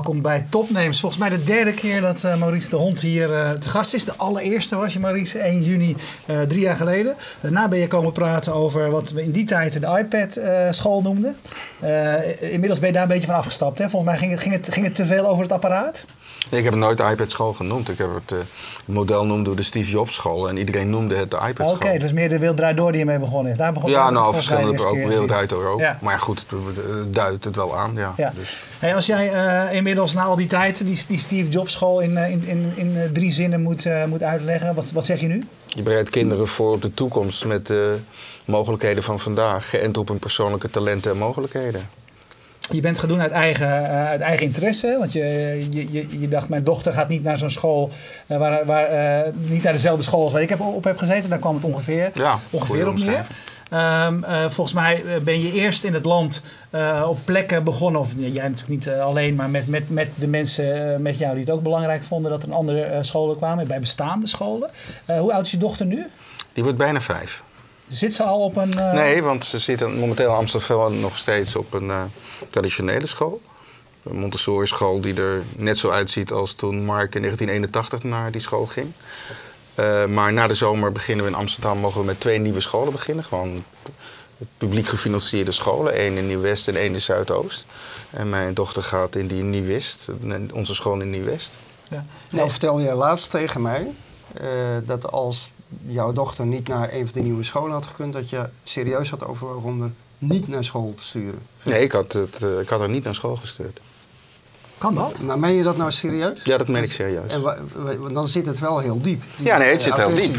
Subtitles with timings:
[0.00, 1.00] Welkom bij Topnames.
[1.00, 4.04] Volgens mij de derde keer dat uh, Maurice de Hond hier uh, te gast is.
[4.04, 5.96] De allereerste was je, Maurice, 1 juni,
[6.26, 7.16] uh, drie jaar geleden.
[7.40, 11.36] Daarna ben je komen praten over wat we in die tijd de iPad-school noemden.
[12.40, 13.78] inmiddels ben je daar een beetje van afgestapt.
[13.78, 13.88] Hè?
[13.88, 16.04] Volgens mij ging het, ging, het, ging het te veel over het apparaat?
[16.50, 17.88] Nee, ik heb het nooit iPad school genoemd.
[17.88, 18.38] Ik heb het, uh,
[18.84, 21.68] model noemde de Steve Jobs school en iedereen noemde het de iPad school.
[21.68, 23.58] Oké, okay, dus meer de Wereld Door die je mee begonnen is.
[23.58, 25.80] Daar begon ja, nou, verschillende ook Door ook.
[25.80, 25.98] Ja.
[26.00, 27.92] Maar goed, het duidt het wel aan.
[27.94, 28.12] Ja.
[28.16, 28.32] ja.
[28.34, 28.62] Dus.
[28.78, 32.16] Hey, als jij uh, inmiddels na al die tijd die, die Steve Jobs school in,
[32.16, 35.42] in, in, in drie zinnen moet, uh, moet uitleggen, wat, wat zeg je nu?
[35.66, 37.98] Je bereidt kinderen voor op de toekomst met de
[38.44, 41.88] mogelijkheden van vandaag, geënt op hun persoonlijke talenten en mogelijkheden.
[42.70, 44.96] Je bent gedaan uit eigen, uh, uit eigen interesse.
[44.98, 45.22] Want je,
[45.70, 47.90] je, je, je, dacht, mijn dochter gaat niet naar zo'n school.
[48.26, 51.30] Uh, waar, waar, uh, niet naar dezelfde school als waar ik heb, op heb gezeten.
[51.30, 53.26] Daar kwam het ongeveer, ja, ongeveer op neer.
[54.06, 56.42] Um, volgens mij ben je eerst in het land
[57.06, 58.00] op plekken begonnen.
[58.00, 61.50] Of jij natuurlijk niet alleen, maar met, met, met de mensen met jou die het
[61.50, 63.66] ook belangrijk vonden dat er andere scholen kwamen.
[63.66, 64.70] Bij bestaande scholen.
[65.06, 66.06] hoe oud is je dochter nu?
[66.52, 67.42] Die wordt bijna vijf.
[67.90, 68.68] Zit ze al op een.
[68.94, 71.92] Nee, want ze zit momenteel in Amsterdam nog steeds op een
[72.50, 73.40] traditionele school.
[74.02, 78.40] Een Montessori school die er net zo uitziet als toen Mark in 1981 naar die
[78.40, 78.92] school ging.
[79.74, 82.92] Uh, maar na de zomer beginnen we in Amsterdam, mogen we met twee nieuwe scholen
[82.92, 83.24] beginnen.
[83.24, 83.64] Gewoon
[84.56, 85.92] publiek gefinancierde scholen.
[85.92, 87.66] één in Nieuw-West en één in Zuidoost.
[88.10, 90.08] En mijn dochter gaat in die Nieuw-West,
[90.52, 91.56] onze school in Nieuw-West.
[91.88, 92.04] Ja.
[92.30, 93.92] Nou vertel je laatst tegen mij
[94.40, 94.46] uh,
[94.84, 95.50] dat als
[95.86, 98.12] jouw dochter niet naar een van de nieuwe scholen had gekund...
[98.12, 101.42] dat je serieus had overwogen om er niet naar school te sturen?
[101.62, 103.80] Nee, ik had, het, uh, ik had haar niet naar school gestuurd.
[104.78, 105.20] Kan dat?
[105.20, 106.42] Maar meen je dat nou serieus?
[106.44, 107.32] Ja, dat meen ik serieus.
[107.32, 109.22] En dan zit het wel heel diep.
[109.36, 110.36] Ja, nee, het zit heel diep.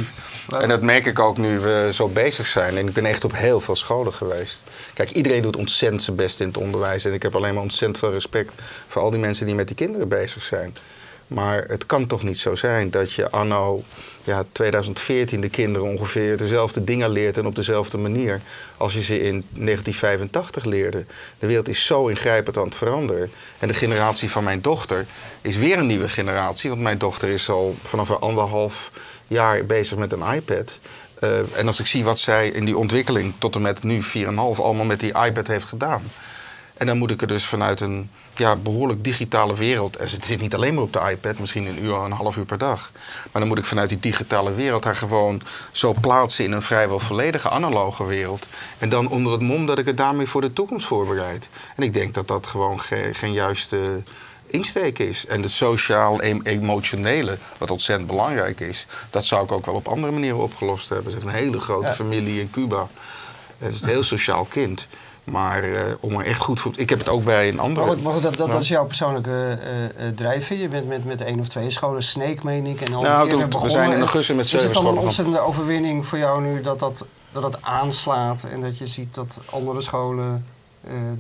[0.60, 2.78] En dat merk ik ook nu we zo bezig zijn.
[2.78, 4.64] En ik ben echt op heel veel scholen geweest.
[4.94, 7.06] Kijk, iedereen doet ontzettend zijn best in het onderwijs.
[7.06, 8.52] En ik heb alleen maar ontzettend veel respect
[8.88, 10.76] voor al die mensen die met die kinderen bezig zijn.
[11.34, 13.84] Maar het kan toch niet zo zijn dat je anno
[14.24, 18.42] ja, 2014 de kinderen ongeveer dezelfde dingen leert en op dezelfde manier
[18.78, 21.06] als je ze in 1985 leerde.
[21.40, 23.32] De wereld is zo ingrijpend aan het veranderen.
[23.60, 25.06] En de generatie van mijn dochter
[25.42, 28.92] is weer een nieuwe generatie, want mijn dochter is al vanaf anderhalf
[29.28, 30.80] jaar bezig met een iPad.
[31.20, 34.30] Uh, en als ik zie wat zij in die ontwikkeling tot en met nu 4,5
[34.36, 36.04] allemaal met die iPad heeft gedaan.
[36.82, 39.96] En dan moet ik er dus vanuit een ja, behoorlijk digitale wereld.
[39.96, 42.46] En het zit niet alleen maar op de iPad, misschien een uur, een half uur
[42.46, 42.92] per dag.
[43.32, 47.00] Maar dan moet ik vanuit die digitale wereld haar gewoon zo plaatsen in een vrijwel
[47.00, 48.48] volledige analoge wereld.
[48.78, 51.50] En dan onder het mom dat ik het daarmee voor de toekomst voorbereid.
[51.76, 54.04] En ik denk dat dat gewoon geen, geen juiste
[54.46, 55.26] insteek is.
[55.26, 60.40] En het sociaal-emotionele, wat ontzettend belangrijk is, dat zou ik ook wel op andere manieren
[60.40, 61.12] opgelost hebben.
[61.12, 62.88] Ze heeft een hele grote familie in Cuba.
[63.58, 64.88] Het is een heel sociaal kind.
[65.24, 66.72] Maar uh, om er echt goed voor...
[66.76, 67.86] Ik heb het ook bij een andere...
[67.86, 69.58] Maar, maar dat, dat, dat, is jouw persoonlijke
[70.00, 70.58] uh, drijfveer.
[70.58, 72.82] Je bent met, met één of twee scholen, Snake meen ik.
[72.82, 74.70] En al nou, toen, we zijn in augustus met zeven scholen.
[74.70, 78.44] Is het dan een ontzettende overwinning voor jou nu dat dat, dat dat aanslaat...
[78.44, 80.46] en dat je ziet dat andere scholen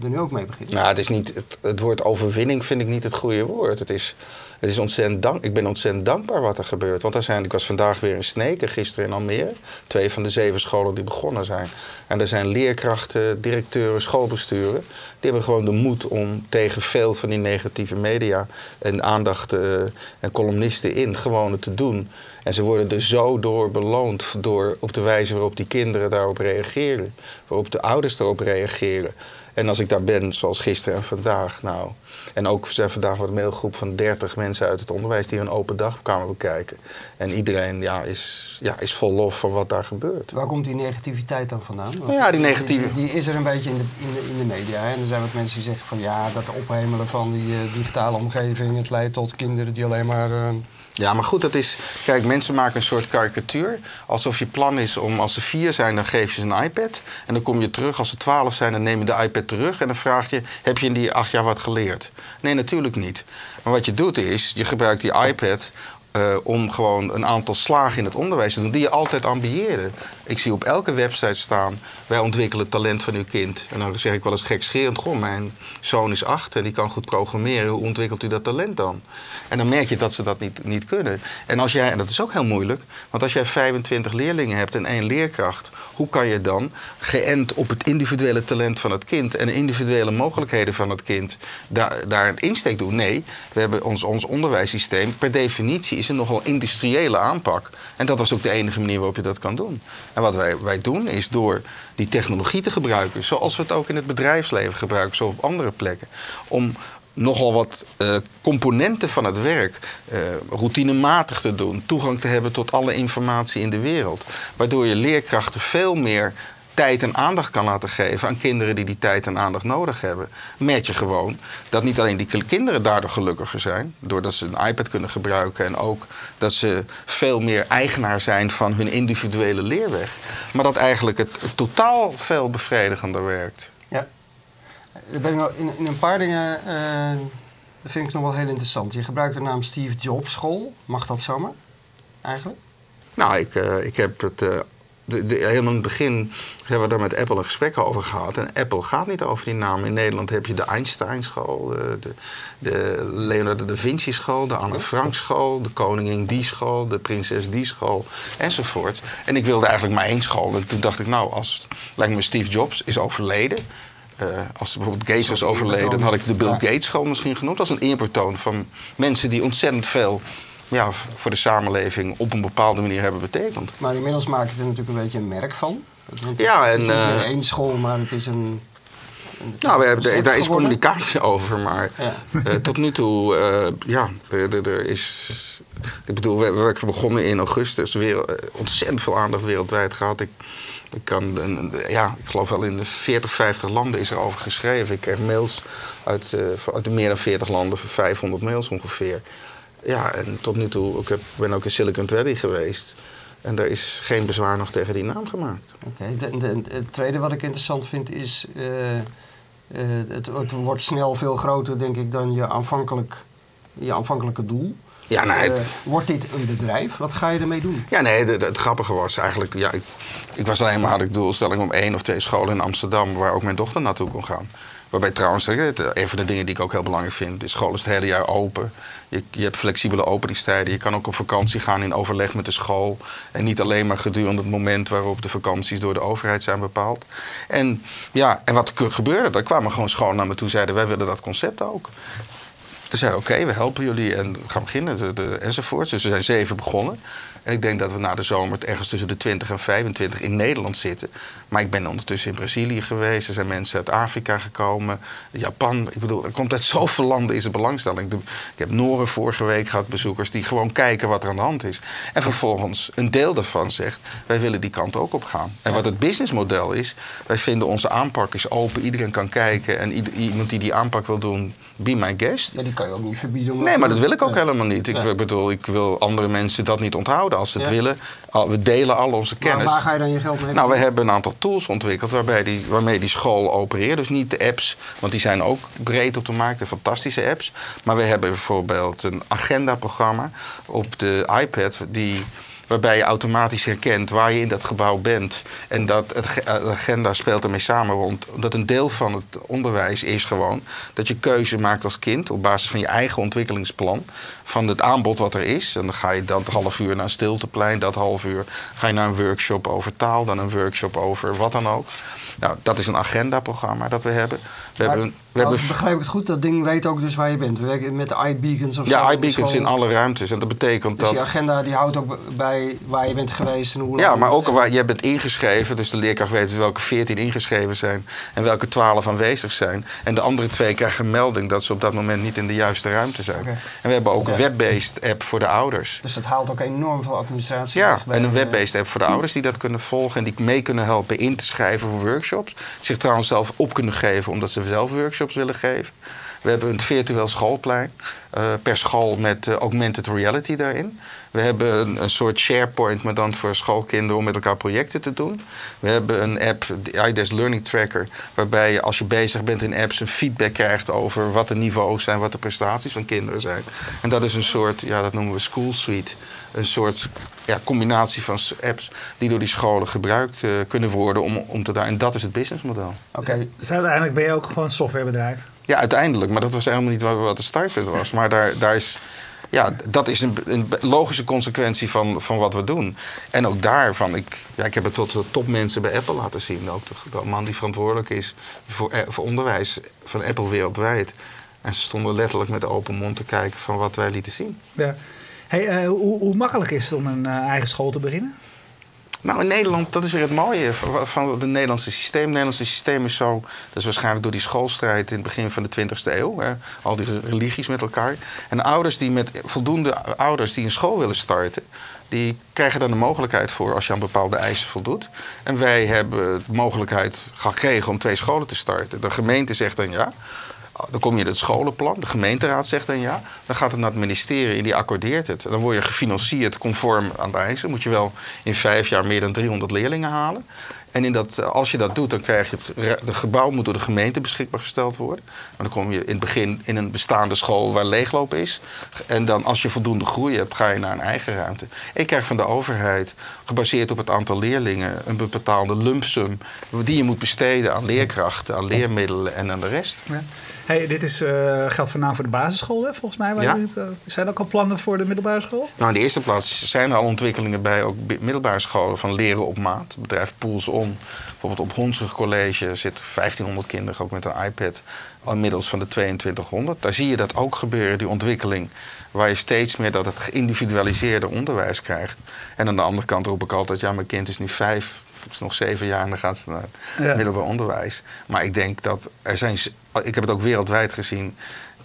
[0.02, 0.76] er nu ook mee beginnen?
[0.76, 3.80] Nou, het, is niet, het, het woord overwinning vind ik niet het goede woord.
[3.80, 4.16] Het is
[4.62, 7.02] het is ontzettend dank, ik ben ontzettend dankbaar wat er gebeurt.
[7.02, 9.54] Want er zijn, ik was vandaag weer in Sneek en gisteren in Almere.
[9.88, 11.68] Twee van de zeven scholen die begonnen zijn.
[12.08, 14.84] En er zijn leerkrachten, directeuren, schoolbesturen.
[15.20, 18.48] Die hebben gewoon de moed om tegen veel van die negatieve media
[18.80, 19.82] en aandacht uh,
[20.20, 22.10] en columnisten in gewoon te doen.
[22.44, 26.38] En ze worden er zo door beloond door op de wijze waarop die kinderen daarop
[26.38, 27.14] reageren.
[27.48, 29.14] Waarop de ouders daarop reageren.
[29.54, 31.90] En als ik daar ben, zoals gisteren en vandaag, nou.
[32.34, 35.78] En ook zijn vandaag een mailgroep van 30 mensen uit het onderwijs die een open
[35.78, 36.78] dag kwamen bekijken.
[37.18, 40.32] En iedereen ja, is, ja, is vol lof van wat daar gebeurt.
[40.32, 41.94] Waar komt die negativiteit dan vandaan?
[42.00, 42.94] Want ja, die negativiteit.
[42.96, 44.80] Die, die, is er een beetje in de, in de, in de media.
[44.80, 44.94] Hè?
[44.94, 48.18] En er zijn wat mensen die zeggen van ja, dat ophemelen van die uh, digitale
[48.18, 50.30] omgeving, het leidt tot kinderen die alleen maar.
[50.30, 50.50] Uh,
[51.02, 51.78] ja, maar goed, dat is.
[52.04, 53.80] Kijk, mensen maken een soort karikatuur.
[54.06, 57.02] Alsof je plan is om als ze vier zijn, dan geef je ze een iPad.
[57.28, 58.00] En dan kom je terug.
[58.00, 59.82] Als ze twaalf zijn, dan neem je de iPad terug.
[59.82, 62.12] En dan vraag je: heb je in die acht jaar wat geleerd?
[62.40, 63.24] Nee, natuurlijk niet.
[63.64, 65.72] Maar wat je doet is, je gebruikt die iPad
[66.18, 69.90] uh, om gewoon een aantal slagen in het onderwijs te doen die je altijd ambieerde.
[70.24, 73.68] Ik zie op elke website staan: wij ontwikkelen het talent van uw kind.
[73.72, 76.90] En dan zeg ik wel eens gekscherend: Goh, mijn zoon is acht en die kan
[76.90, 77.68] goed programmeren.
[77.68, 79.02] Hoe ontwikkelt u dat talent dan?
[79.48, 81.22] En dan merk je dat ze dat niet, niet kunnen.
[81.46, 84.76] En, als jij, en dat is ook heel moeilijk, want als jij 25 leerlingen hebt
[84.76, 89.36] en één leerkracht, hoe kan je dan geënt op het individuele talent van het kind
[89.36, 91.38] en de individuele mogelijkheden van het kind
[91.68, 92.96] daar, daar een insteek doen?
[92.96, 93.24] Nee,
[93.54, 97.70] we hebben ons, ons onderwijssysteem per definitie is een nogal industriële aanpak.
[97.96, 99.82] En dat was ook de enige manier waarop je dat kan doen.
[100.14, 101.62] En wat wij, wij doen is door
[101.96, 105.72] die technologie te gebruiken, zoals we het ook in het bedrijfsleven gebruiken, zo op andere
[105.72, 106.08] plekken,
[106.48, 106.76] om
[107.14, 109.80] nogal wat uh, componenten van het werk
[110.14, 110.20] uh,
[110.50, 111.84] routinematig te doen.
[111.86, 114.26] Toegang te hebben tot alle informatie in de wereld.
[114.56, 116.34] Waardoor je leerkrachten veel meer
[116.74, 120.30] tijd en aandacht kan laten geven aan kinderen die die tijd en aandacht nodig hebben.
[120.58, 121.38] Merk je gewoon
[121.70, 125.76] dat niet alleen die kinderen daardoor gelukkiger zijn, doordat ze een iPad kunnen gebruiken en
[125.76, 126.08] ook
[126.38, 130.18] dat ze veel meer eigenaar zijn van hun individuele leerweg,
[130.54, 133.70] maar dat eigenlijk het, totaal veel bevredigender werkt.
[133.88, 134.08] Ja,
[135.22, 136.60] ben ik in, in een paar dingen.
[136.68, 137.22] Uh,
[137.82, 138.94] dat vind ik nog wel heel interessant.
[138.94, 140.74] Je gebruikt de naam Steve Jobs School.
[140.86, 141.52] Mag dat zomaar?
[142.22, 142.60] Eigenlijk?
[143.14, 144.60] Nou, ik, uh, ik heb het uh,
[145.12, 146.32] de, de, helemaal in het begin
[146.66, 148.38] hebben we daar met Apple een gesprek over gehad.
[148.38, 149.86] En Apple gaat niet over die naam.
[149.86, 152.14] In Nederland heb je de Einstein School, de, de,
[152.60, 157.50] de Leonardo da Vinci School, de Anne Frank School, de Koningin Die School, de Prinses
[157.50, 158.06] Die School
[158.38, 159.02] enzovoort.
[159.26, 160.56] En ik wilde eigenlijk maar één school.
[160.56, 163.58] En toen dacht ik, nou, als lijkt me Steve Jobs is overleden.
[164.22, 164.28] Uh,
[164.58, 167.60] als bijvoorbeeld Gates was overleden, dan had ik de Bill Gates School misschien genoemd.
[167.60, 170.22] als een eerbetoon van mensen die ontzettend veel
[170.72, 173.72] ja, voor de samenleving op een bepaalde manier hebben betekend.
[173.78, 175.84] Maar inmiddels maak je er natuurlijk een beetje een merk van.
[176.22, 178.62] Want ja, het, en, is niet meer één school, maar het is een.
[179.60, 182.16] nou, we hebben, daar is communicatie over, maar ja.
[182.34, 185.30] uh, tot nu toe, uh, ja, er, er, is.
[186.06, 190.22] Ik bedoel, we, we begonnen in augustus, weer ontzettend veel aandacht wereldwijd gehad.
[190.22, 190.30] Ik,
[190.92, 191.40] ik, kan,
[191.88, 194.96] ja, ik geloof wel in de 40, 50 landen is er over geschreven.
[194.96, 195.62] Ik krijg mails
[196.04, 196.36] uit,
[196.74, 199.22] uit meer dan 40 landen, 500 mails ongeveer.
[199.84, 202.96] Ja, en tot nu toe, ik heb, ben ook in Silicon Valley geweest.
[203.42, 205.74] En daar is geen bezwaar nog tegen die naam gemaakt.
[205.86, 206.04] Oké,
[206.70, 208.46] het tweede wat ik interessant vind is...
[208.56, 213.24] Uh, uh, het, het, wordt snel veel groter, denk ik, dan je, aanvankelijk,
[213.74, 214.76] je aanvankelijke doel.
[215.08, 216.98] Ja, nee, uh, wordt dit een bedrijf?
[216.98, 217.86] Wat ga je ermee doen?
[217.90, 219.54] Ja, nee, de, de, het grappige was eigenlijk...
[219.54, 219.84] Ja, ik,
[220.34, 223.14] ik was alleen maar had ik doelstelling om één of twee scholen in Amsterdam...
[223.14, 224.50] waar ook mijn dochter naartoe kon gaan.
[224.92, 227.84] Waarbij trouwens, een van de dingen die ik ook heel belangrijk vind, de school is
[227.84, 228.74] het hele jaar open.
[229.10, 230.74] Je, je, hebt flexibele openingstijden.
[230.74, 232.98] Je kan ook op vakantie gaan in overleg met de school.
[233.32, 237.06] En niet alleen maar gedurende het moment waarop de vakanties door de overheid zijn bepaald.
[237.48, 239.38] En, ja, en wat gebeurde?
[239.38, 241.90] Er kwamen gewoon scholen naar me toe en zeiden: wij willen dat concept ook.
[242.90, 245.90] Ze zeiden: oké, we helpen jullie en gaan beginnen de, enzovoort.
[245.90, 247.00] Dus er zijn zeven begonnen.
[247.44, 250.36] En ik denk dat we na de zomer ergens tussen de 20 en 25 in
[250.36, 251.10] Nederland zitten.
[251.48, 253.28] Maar ik ben ondertussen in Brazilië geweest.
[253.28, 255.00] Er zijn mensen uit Afrika gekomen.
[255.32, 255.88] Japan.
[255.92, 258.14] Ik bedoel, er komt uit zoveel landen is er belangstelling.
[258.14, 258.20] Ik
[258.56, 261.80] heb Noren vorige week gehad, bezoekers die gewoon kijken wat er aan de hand is.
[262.14, 265.54] En vervolgens een deel daarvan zegt, wij willen die kant ook op gaan.
[265.62, 266.96] En wat het businessmodel is,
[267.26, 268.82] wij vinden onze aanpak is open.
[268.82, 269.80] Iedereen kan kijken.
[269.80, 272.54] En iemand die die aanpak wil doen, be my guest.
[272.54, 273.64] Ja, die kan je ook niet verbieden.
[273.64, 274.88] Nee, maar dat wil ik ook helemaal niet.
[274.88, 278.00] Ik bedoel, ik wil andere mensen dat niet onthouden als ze het willen.
[278.32, 279.64] We delen al onze kennis.
[279.64, 280.54] Maar waar ga je dan je geld mee?
[280.54, 283.98] Nou, we hebben een aantal tools ontwikkeld waarbij die, waarmee die school opereert.
[283.98, 287.52] Dus niet de apps, want die zijn ook breed op de markt, de fantastische apps.
[287.84, 290.32] Maar we hebben bijvoorbeeld een agendaprogramma
[290.66, 292.26] op de iPad die
[292.72, 295.44] waarbij je automatisch herkent waar je in dat gebouw bent.
[295.68, 297.98] En dat het agenda speelt ermee samen.
[297.98, 300.62] Want omdat een deel van het onderwijs is gewoon
[300.94, 304.06] dat je keuze maakt als kind op basis van je eigen ontwikkelingsplan.
[304.44, 305.76] Van het aanbod wat er is.
[305.76, 308.94] En dan ga je dan half uur naar een stilteplein, dat half uur ga je
[308.94, 311.88] naar een workshop over taal, dan een workshop over wat dan ook.
[312.42, 314.40] Nou, dat is een agendaprogramma dat we hebben.
[314.40, 317.32] We maar, hebben, we hebben begrijp ik het goed, dat ding weet ook dus waar
[317.32, 317.60] je bent.
[317.60, 320.32] We werken met iBeacons of Ja, iBeacons in alle ruimtes.
[320.32, 321.18] En dat betekent dus dat...
[321.18, 324.48] die agenda die houdt ook bij waar je bent geweest en hoe Ja, maar ook
[324.48, 325.76] waar je bent ingeschreven.
[325.76, 329.86] Dus de leerkracht weet welke 14 ingeschreven zijn en welke 12 aanwezig zijn.
[330.04, 332.54] En de andere twee krijgen een melding dat ze op dat moment niet in de
[332.54, 333.46] juiste ruimte zijn.
[333.48, 336.00] En we hebben ook een web-based app voor de ouders.
[336.02, 339.32] Dus dat haalt ook enorm veel administratie Ja, en een web-based app voor de ouders
[339.32, 342.30] die dat kunnen volgen en die mee kunnen helpen in te schrijven voor workshops.
[342.80, 345.94] Zich trouwens zelf op kunnen geven omdat ze zelf workshops willen geven.
[346.42, 347.92] We hebben een virtueel schoolplein
[348.38, 351.00] uh, per school met uh, augmented reality daarin.
[351.32, 355.14] We hebben een, een, soort SharePoint, maar dan voor schoolkinderen om met elkaar projecten te
[355.14, 355.42] doen.
[355.80, 359.76] We hebben een app, de IDES Learning Tracker, waarbij je als je bezig bent in
[359.76, 363.64] apps een feedback krijgt over wat de niveaus zijn, wat de prestaties van kinderen zijn.
[364.02, 366.14] En dat is een soort, ja, dat noemen we School Suite.
[366.52, 367.10] Een soort
[367.46, 371.72] ja, combinatie van apps die door die scholen gebruikt uh, kunnen worden om, om te
[371.72, 371.86] daar.
[371.86, 372.94] En dat is het businessmodel.
[373.12, 373.32] Oké.
[373.32, 373.50] Okay.
[373.58, 375.51] Dus uiteindelijk ben je ook gewoon een softwarebedrijf?
[375.72, 376.32] Ja, uiteindelijk.
[376.32, 378.12] Maar dat was helemaal niet wat het startpunt was.
[378.12, 379.00] Maar daar, daar is,
[379.50, 382.98] ja, dat is een, een, logische consequentie van, van wat we doen.
[383.30, 386.70] En ook daarvan, ik, ja, ik heb het tot de topmensen bij Apple laten zien.
[386.70, 388.36] Ook de, man die verantwoordelijk is
[388.68, 391.14] voor, eh, voor onderwijs van Apple wereldwijd.
[391.62, 394.60] En ze stonden letterlijk met open mond te kijken van wat wij lieten zien.
[394.72, 394.96] Ja.
[395.48, 398.36] Hey, uh, hoe, hoe, makkelijk is het om een uh, eigen school te beginnen?
[399.22, 400.74] Nou, in Nederland, dat is weer het mooie
[401.04, 402.22] van het Nederlandse systeem.
[402.22, 405.64] Het Nederlandse systeem is zo, dat is waarschijnlijk door die schoolstrijd in het begin van
[405.64, 406.40] de 20e eeuw.
[406.40, 408.16] Hè, al die religies met elkaar.
[408.50, 411.64] En ouders die met voldoende ouders die een school willen starten,
[412.10, 415.10] die krijgen dan de mogelijkheid voor als je aan bepaalde eisen voldoet.
[415.44, 419.02] En wij hebben de mogelijkheid gekregen om twee scholen te starten.
[419.02, 420.14] De gemeente zegt dan ja.
[420.90, 423.22] Dan kom je het scholenplan, de gemeenteraad zegt dan ja.
[423.46, 425.42] Dan gaat het naar het ministerie en die accordeert het.
[425.42, 427.70] Dan word je gefinancierd conform aan de eisen.
[427.70, 428.12] Moet je wel
[428.44, 430.46] in vijf jaar meer dan 300 leerlingen halen.
[430.92, 433.74] En in dat, als je dat doet, dan krijg je het, het gebouw moet door
[433.74, 435.26] de gemeente beschikbaar gesteld worden.
[435.26, 438.62] Maar dan kom je in het begin in een bestaande school waar leegloop is.
[439.06, 441.68] En dan als je voldoende groei hebt, ga je naar een eigen ruimte.
[441.94, 446.38] Ik krijg van de overheid, gebaseerd op het aantal leerlingen, een bepaalde lump sum
[446.84, 450.02] die je moet besteden aan leerkrachten, aan leermiddelen en aan de rest.
[450.04, 450.24] Ja.
[450.66, 451.30] Hey, dit is, uh,
[451.68, 453.36] geldt voornamelijk voor de basisschool, hè, volgens mij.
[453.36, 453.56] Waar ja.
[453.56, 455.70] uh, zijn er ook al plannen voor de middelbare school?
[455.78, 459.48] Nou, in de eerste plaats zijn er al ontwikkelingen bij ook middelbare scholen van leren
[459.48, 459.86] op maat.
[459.88, 464.84] Het bedrijf Pools On, bijvoorbeeld op Honsig College zit 1500 kinderen ook met een iPad.
[465.28, 466.82] Inmiddels van de 2200.
[466.82, 468.70] Daar zie je dat ook gebeuren, die ontwikkeling.
[469.12, 472.18] Waar je steeds meer dat het geïndividualiseerde onderwijs krijgt.
[472.56, 475.32] En aan de andere kant roep ik altijd, ja, mijn kind is nu vijf het
[475.32, 478.04] is nog zeven jaar en dan gaan ze naar het middelbaar onderwijs.
[478.26, 479.58] Maar ik denk dat er zijn.
[480.04, 481.36] Ik heb het ook wereldwijd gezien.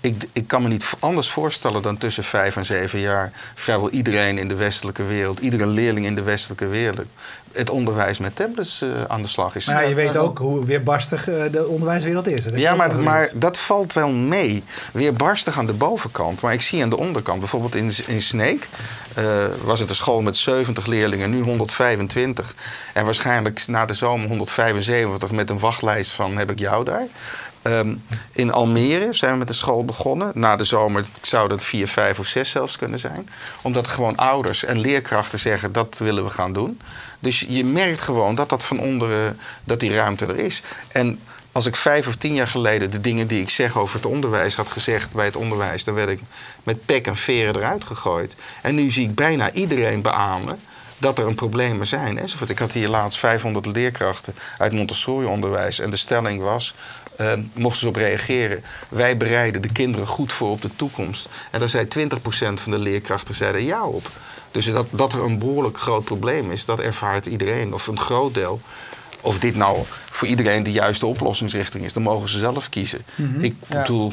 [0.07, 4.39] Ik, ik, kan me niet anders voorstellen dan tussen vijf en zeven jaar vrijwel iedereen
[4.39, 7.07] in de westelijke wereld, iedere leerling in de westelijke wereld,
[7.53, 9.67] het onderwijs met tablets uh, aan de slag is.
[9.67, 12.45] Maar ja, je weet ook hoe weerbarstig uh, de onderwijswereld is.
[12.55, 14.65] ja, maar, maar dat valt wel mee.
[14.93, 16.41] Weerbarstig aan de bovenkant.
[16.41, 18.69] Maar ik zie aan de onderkant, bijvoorbeeld in, in Sneek,
[19.19, 22.55] uh, was het een school met 70 leerlingen, nu 125.
[22.93, 27.07] En waarschijnlijk na de zomer 175 met een wachtlijst van heb ik jou daar.
[27.67, 30.31] Um, in Almere zijn we met de school begonnen.
[30.35, 33.29] Na de zomer zou dat vier, vijf of zes zelfs kunnen zijn.
[33.63, 36.81] Omdat gewoon ouders en leerkrachten zeggen dat willen we gaan doen.
[37.19, 40.63] Dus je merkt gewoon dat dat van onderen, dat die ruimte er is.
[40.89, 41.21] En
[41.53, 44.55] als ik vijf of tien jaar geleden de dingen die ik zeg over het onderwijs
[44.55, 46.21] had gezegd bij het onderwijs, dan werd ik
[46.63, 48.37] met pek en veren eruit gegooid.
[48.63, 50.61] En nu zie ik bijna iedereen beamen
[50.99, 52.19] dat er een problemen zijn.
[52.47, 55.79] Ik had hier laatst 500 leerkrachten uit Montessori-onderwijs.
[55.79, 56.75] En de stelling was,
[57.21, 58.63] uh, mochten ze op reageren...
[58.89, 61.29] wij bereiden de kinderen goed voor op de toekomst.
[61.51, 62.09] En daar zei 20%
[62.55, 64.11] van de leerkrachten zeiden ja op.
[64.51, 68.35] Dus dat, dat er een behoorlijk groot probleem is, dat ervaart iedereen, of een groot
[68.35, 68.61] deel.
[69.21, 69.79] Of dit nou
[70.11, 73.05] voor iedereen de juiste oplossingsrichting is, dan mogen ze zelf kiezen.
[73.15, 73.41] Mhm.
[73.41, 74.13] Ik bedoel.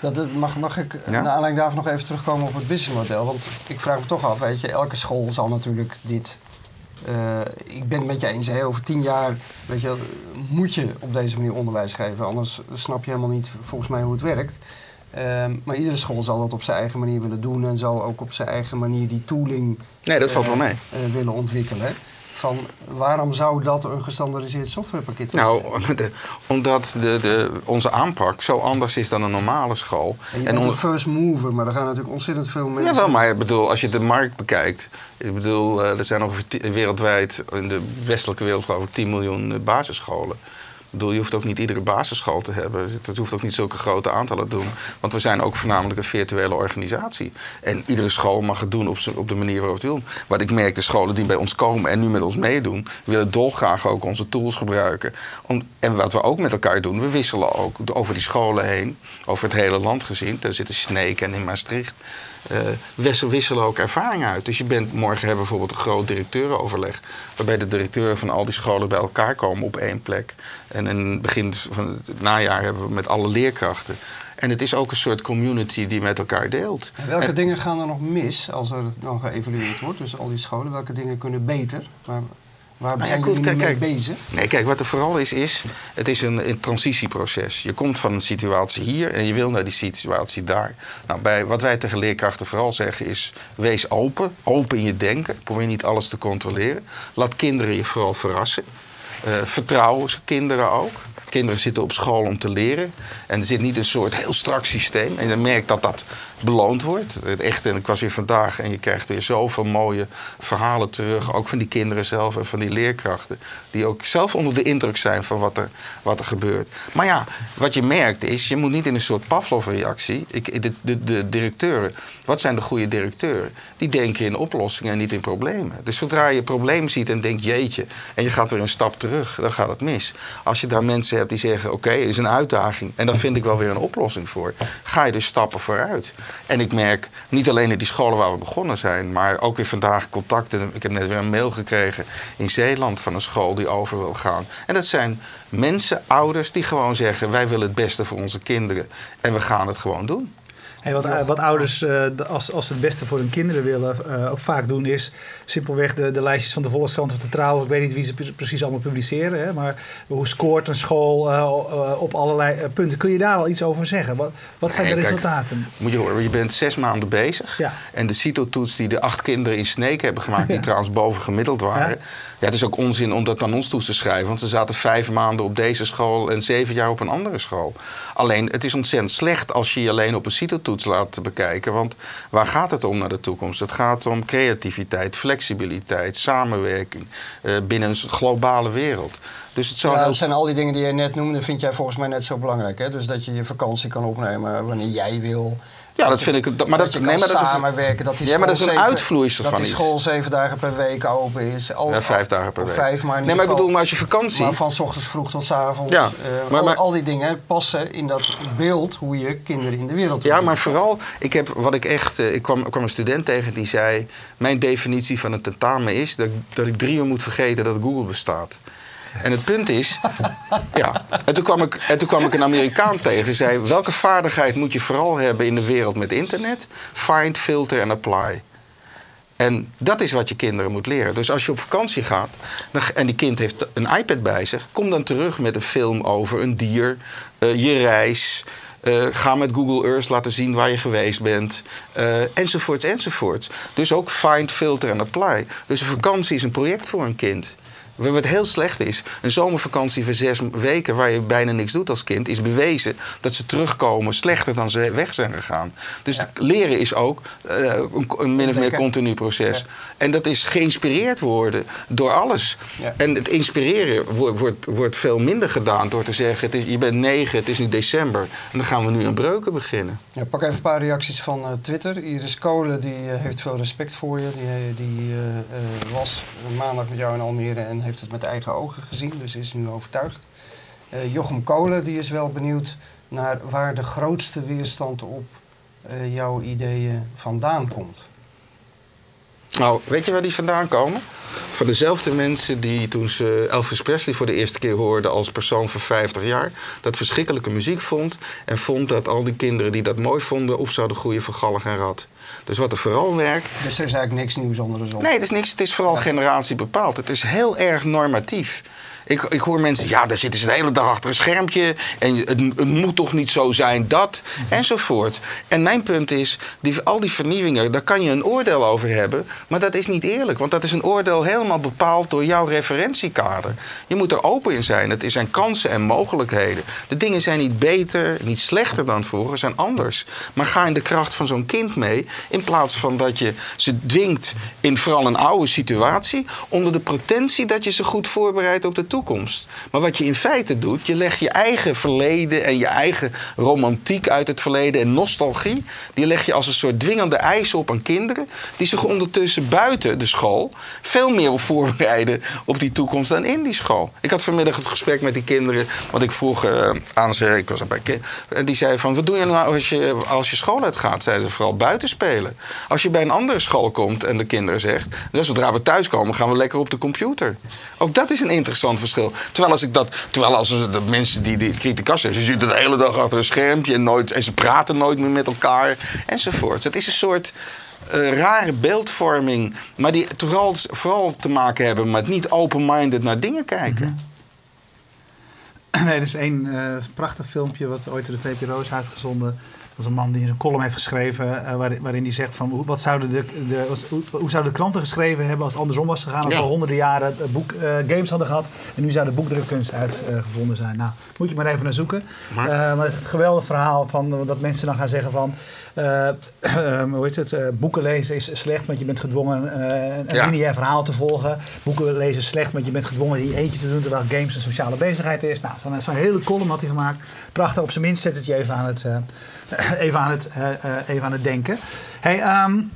[0.00, 1.10] Dat, mag, mag ik ja?
[1.10, 3.24] naar aanleiding daarvan nog even terugkomen op het businessmodel?
[3.24, 6.38] Want ik vraag me toch af, weet je, elke school zal natuurlijk dit.
[7.08, 9.36] Uh, ik ben het met je eens, hè, over tien jaar
[9.66, 9.96] weet je,
[10.48, 12.26] moet je op deze manier onderwijs geven.
[12.26, 14.58] Anders snap je helemaal niet volgens mij hoe het werkt.
[15.10, 18.20] Ehm, maar iedere school zal dat op zijn eigen manier willen doen en zal ook
[18.20, 20.72] op zijn eigen manier die tooling nee, dat valt wel mee.
[20.72, 21.94] Uh, willen ontwikkelen.
[22.38, 25.44] Van waarom zou dat een gestandardiseerd softwarepakket zijn?
[25.44, 25.62] Nou,
[26.46, 30.16] omdat de, de, onze aanpak zo anders is dan een normale school.
[30.32, 32.94] En je een first mover, maar er gaan natuurlijk ontzettend veel mensen...
[32.94, 34.88] Ja, wel, maar ik bedoel, als je de markt bekijkt...
[35.16, 39.52] Ik bedoel, eh, er zijn ongeveer wereldwijd, in de westelijke wereld geloof ik, 10 miljoen
[39.52, 40.36] eh, basisscholen
[40.98, 43.00] bedoel, je hoeft ook niet iedere basisschool te hebben.
[43.02, 44.68] Het hoeft ook niet zulke grote aantallen te doen.
[45.00, 47.32] Want we zijn ook voornamelijk een virtuele organisatie.
[47.62, 50.02] En iedere school mag het doen op, op de manier waarop het wil.
[50.26, 52.86] Wat ik merk, de scholen die bij ons komen en nu met ons meedoen...
[53.04, 55.14] willen dolgraag ook onze tools gebruiken.
[55.42, 58.98] Om, en wat we ook met elkaar doen, we wisselen ook over die scholen heen...
[59.24, 60.36] over het hele land gezien.
[60.40, 61.94] Daar zitten Sneek en in Maastricht
[62.52, 64.44] uh, wisselen ook ervaringen uit.
[64.44, 67.00] Dus je bent morgen hebben bijvoorbeeld een groot directeurenoverleg.
[67.36, 70.34] Waarbij de directeuren van al die scholen bij elkaar komen op één plek.
[70.68, 73.96] En in het begin van het najaar hebben we met alle leerkrachten.
[74.36, 76.92] En het is ook een soort community die met elkaar deelt.
[76.94, 79.98] En welke dingen gaan er nog mis als er nog geëvalueerd wordt?
[79.98, 81.86] Dus al die scholen, welke dingen kunnen beter?
[82.04, 82.22] Maar
[82.78, 84.16] Waar nou zijn jullie kijk, mee bezig?
[84.28, 85.64] Nee, kijk, wat er vooral is, is...
[85.94, 87.62] het is een, een, transitieproces.
[87.62, 90.74] Je komt van een situatie hier en je wil naar die situatie daar.
[91.06, 93.32] Nou, bij, wat wij tegen leerkrachten vooral zeggen is...
[93.54, 95.38] wees open, open in je denken.
[95.44, 96.84] Probeer niet alles te controleren.
[97.14, 98.64] Laat kinderen je vooral verrassen.
[99.26, 101.00] Uh, vertrouwen kinderen ook.
[101.28, 102.92] Kinderen zitten op school om te leren.
[103.26, 105.18] En er zit niet een soort heel strak systeem.
[105.18, 106.04] En je merkt dat dat
[106.40, 107.14] beloond wordt.
[107.24, 110.06] Het echt, en ik was weer vandaag en je krijgt weer zoveel mooie
[110.38, 111.34] verhalen terug.
[111.34, 113.38] Ook van die kinderen zelf en van die leerkrachten.
[113.70, 115.70] Die ook zelf onder de indruk zijn van wat er,
[116.02, 116.68] wat er gebeurt.
[116.92, 120.26] Maar ja, wat je merkt is, je moet niet in een soort Pavlov-reactie.
[120.42, 123.52] De, de, de directeuren, wat zijn de goede directeuren?
[123.76, 125.80] Die denken in oplossingen en niet in problemen.
[125.84, 128.98] Dus zodra je een probleem ziet en denkt jeetje, en je gaat weer een stap
[128.98, 130.14] terug, dan gaat het mis.
[130.44, 133.36] Als je daar mensen hebt die zeggen, oké, okay, is een uitdaging en daar vind
[133.36, 134.54] ik wel weer een oplossing voor.
[134.82, 136.12] Ga je dus stappen vooruit.
[136.46, 139.66] En ik merk niet alleen in die scholen waar we begonnen zijn, maar ook weer
[139.66, 140.70] vandaag contacten.
[140.74, 142.04] Ik heb net weer een mail gekregen
[142.36, 144.46] in Zeeland van een school die over wil gaan.
[144.66, 148.88] En dat zijn mensen, ouders, die gewoon zeggen: wij willen het beste voor onze kinderen
[149.20, 150.34] en we gaan het gewoon doen.
[150.84, 154.30] Wat, eh, wat, ouders, uh, als, als ze het beste voor hun kinderen willen, uh,
[154.30, 155.12] ook vaak doen, is
[155.44, 157.62] simpelweg de, de lijstjes van de Volkskrant of de Trouw.
[157.62, 161.18] Ik weet niet wie ze precies allemaal publiceren, hè, maar hoe scoort een school
[161.98, 162.98] op allerlei punten.
[162.98, 164.16] Kun je daar al iets over zeggen?
[164.16, 165.66] Wat, wat zijn de resultaten?
[165.76, 167.58] moet je horen, je bent zes maanden bezig.
[167.58, 167.72] Ja.
[167.92, 171.60] En de CITO-toets die de acht kinderen in Sneek hebben gemaakt, die trouwens boven gemiddeld
[171.60, 171.88] waren.
[171.88, 172.04] Ja.
[172.38, 172.46] ja.
[172.46, 175.10] het is ook onzin om dat aan ons toe te schrijven, want ze zaten vijf
[175.10, 177.72] maanden op deze school en zeven jaar op een andere school.
[178.14, 181.72] Alleen, het is ontzettend slecht als je je alleen op een CITO-toets laten bekijken.
[181.72, 181.96] Want
[182.30, 183.60] waar gaat het om naar de toekomst?
[183.60, 187.06] Het gaat om creativiteit, flexibiliteit, samenwerking
[187.42, 189.18] uh, binnen een globale wereld.
[189.52, 191.96] Dus het ja, dat zijn al die dingen die je net noemde, vind jij volgens
[191.96, 192.78] mij net zo belangrijk.
[192.78, 192.90] Hè?
[192.90, 195.56] Dus dat je je vakantie kan opnemen wanneer jij wil.
[195.98, 196.44] Ja, dat vind ik.
[196.44, 198.04] Maar dat, dat nee, maar dat samenwerken.
[198.04, 200.76] Dat die ja, maar dat is een uitvloeisel van Dat die school zeven dagen per
[200.76, 201.74] week open is.
[201.74, 202.74] Al, ja, vijf dagen per week.
[202.74, 204.42] Vijf, maar nee, maar ik bedoel, maar als je vakantie.
[204.42, 205.92] Maar van s ochtends vroeg tot s avonds.
[205.92, 209.78] Ja, uh, maar, maar, al, al, die dingen passen in dat beeld hoe je kinderen
[209.78, 210.22] in de wereld.
[210.22, 212.18] Ja, maar vooral, ik heb wat ik echt.
[212.18, 216.16] Uh, ik kwam, kwam een student tegen die zei: Mijn definitie van een tentamen is
[216.16, 218.58] dat, dat ik drie uur moet vergeten dat Google bestaat.
[219.22, 220.00] En het punt is,
[220.74, 221.04] ja.
[221.24, 223.34] En toen, kwam ik, en toen kwam ik een Amerikaan tegen.
[223.34, 226.68] zei: Welke vaardigheid moet je vooral hebben in de wereld met internet?
[226.92, 228.42] Find, filter en apply.
[229.38, 231.14] En dat is wat je kinderen moet leren.
[231.14, 232.28] Dus als je op vakantie gaat
[232.94, 236.40] en die kind heeft een iPad bij zich, kom dan terug met een film over
[236.42, 236.96] een dier,
[237.38, 238.44] uh, je reis.
[238.82, 241.62] Uh, ga met Google Earth laten zien waar je geweest bent.
[241.98, 243.50] Uh, enzovoorts, enzovoorts.
[243.74, 245.46] Dus ook find, filter en apply.
[245.66, 247.56] Dus een vakantie is een project voor een kind.
[247.98, 252.04] Wat heel slecht is, een zomervakantie van zes weken waar je bijna niks doet als
[252.04, 255.72] kind, is bewezen dat ze terugkomen slechter dan ze weg zijn gegaan.
[256.02, 259.66] Dus leren is ook uh, een, een, min of meer continu proces.
[259.96, 262.56] En dat is geïnspireerd worden door alles.
[262.80, 262.94] Ja.
[262.96, 266.78] En het inspireren wordt, wordt, wordt, veel minder gedaan door te zeggen: het is, je
[266.78, 268.20] bent negen, het is nu december.
[268.20, 270.00] En dan gaan we nu een breuken beginnen.
[270.12, 272.02] Ja, pak even een paar reacties van uh, Twitter.
[272.04, 274.28] Iris Kolen die, uh, heeft veel respect voor je.
[274.76, 275.14] Die, die
[275.92, 276.22] was
[276.56, 279.68] maandag met jou in Almere en heeft het met eigen ogen gezien, dus is nu
[279.68, 280.18] overtuigd.
[280.94, 282.76] Uh, Jochem Kolen die is wel benieuwd
[283.08, 285.24] naar waar de grootste weerstand op
[285.90, 288.04] uh, jouw ideeën vandaan komt.
[289.58, 291.00] Nou, weet je waar die vandaan komen?
[291.50, 295.68] Van dezelfde mensen die toen ze Elvis Presley voor de eerste keer hoorden als persoon
[295.68, 299.98] van 50 jaar, dat verschrikkelijke muziek vond en vond dat al die kinderen die dat
[299.98, 302.08] mooi vonden op zouden groeien van en rat.
[302.48, 303.48] Dus wat er vooral werkt.
[303.62, 305.02] Dus er is eigenlijk niks nieuws onder de zon?
[305.02, 306.96] Nee, het is, niks, het is vooral generatie bepaald.
[306.96, 308.62] Het is heel erg normatief.
[309.08, 311.74] Ik, ik hoor mensen, ja, daar zitten ze de hele dag achter een schermpje.
[311.98, 315.20] En het, het moet toch niet zo zijn dat, enzovoort.
[315.48, 319.26] En mijn punt is, die, al die vernieuwingen, daar kan je een oordeel over hebben.
[319.48, 323.54] Maar dat is niet eerlijk, want dat is een oordeel helemaal bepaald door jouw referentiekader.
[323.86, 324.90] Je moet er open in zijn.
[324.90, 326.64] Het zijn kansen en mogelijkheden.
[326.88, 330.06] De dingen zijn niet beter, niet slechter dan vroeger, zijn anders.
[330.32, 333.86] Maar ga in de kracht van zo'n kind mee, in plaats van dat je ze
[333.86, 338.74] dwingt in vooral een oude situatie, onder de pretentie dat je ze goed voorbereidt op
[338.74, 339.46] de toekomst toekomst.
[339.70, 344.08] Maar wat je in feite doet, je legt je eigen verleden en je eigen romantiek
[344.08, 347.82] uit het verleden en nostalgie, die leg je als een soort dwingende eisen op aan
[347.82, 353.42] kinderen, die zich ondertussen buiten de school veel meer voorbereiden op die toekomst dan in
[353.42, 353.92] die school.
[354.00, 357.48] Ik had vanmiddag het gesprek met die kinderen, wat ik vroeg uh, aan ze, ik
[357.48, 360.64] was bij en die zei van, wat doe je nou als je, als je school
[360.64, 361.02] uitgaat?
[361.02, 362.36] Zeiden ze vooral buiten spelen.
[362.68, 366.14] Als je bij een andere school komt en de kinderen zegt, dus zodra we thuiskomen
[366.14, 367.36] gaan we lekker op de computer.
[367.78, 368.87] Ook dat is een interessant verschil.
[368.92, 372.76] Terwijl als ik dat, terwijl als de mensen die die kritiek ze zitten de hele
[372.76, 376.64] dag achter een schermpje en, nooit, en ze praten nooit meer met elkaar enzovoort.
[376.64, 377.32] Het is een soort
[377.94, 383.44] uh, rare beeldvorming, maar die vooral, vooral te maken hebben met niet open-minded naar dingen
[383.44, 383.86] kijken.
[383.86, 384.06] Mhm.
[385.84, 389.38] Nee, er is één uh, prachtig filmpje wat ooit in de VPRO is uitgezonden
[389.78, 392.80] dat is een man die een column heeft geschreven uh, waarin hij zegt van wat
[392.80, 393.66] zouden de, de,
[394.10, 396.24] hoe zouden de kranten geschreven hebben als het andersom was gegaan.
[396.24, 400.56] Als we honderden jaren boek, uh, games hadden gehad en nu zou de boekdrukkunst uitgevonden
[400.56, 400.76] zijn.
[400.76, 402.02] Nou, moet je maar even naar zoeken.
[402.34, 405.34] Maar, maar het is het geweldige verhaal van dat mensen dan gaan zeggen van
[406.90, 410.26] hoe heet het, boeken lezen is slecht want je bent gedwongen een ja.
[410.26, 411.38] lineair verhaal te volgen.
[411.62, 414.40] Boeken lezen is slecht want je bent gedwongen die eentje te doen terwijl games een
[414.40, 415.40] sociale bezigheid is.
[415.40, 416.98] Nou, zo'n zo hele column had hij gemaakt.
[417.32, 418.86] Prachtig, op zijn minst zet het je even aan het
[419.78, 420.28] even aan het,
[420.86, 421.58] even aan het denken.
[422.00, 422.70] Hey, um,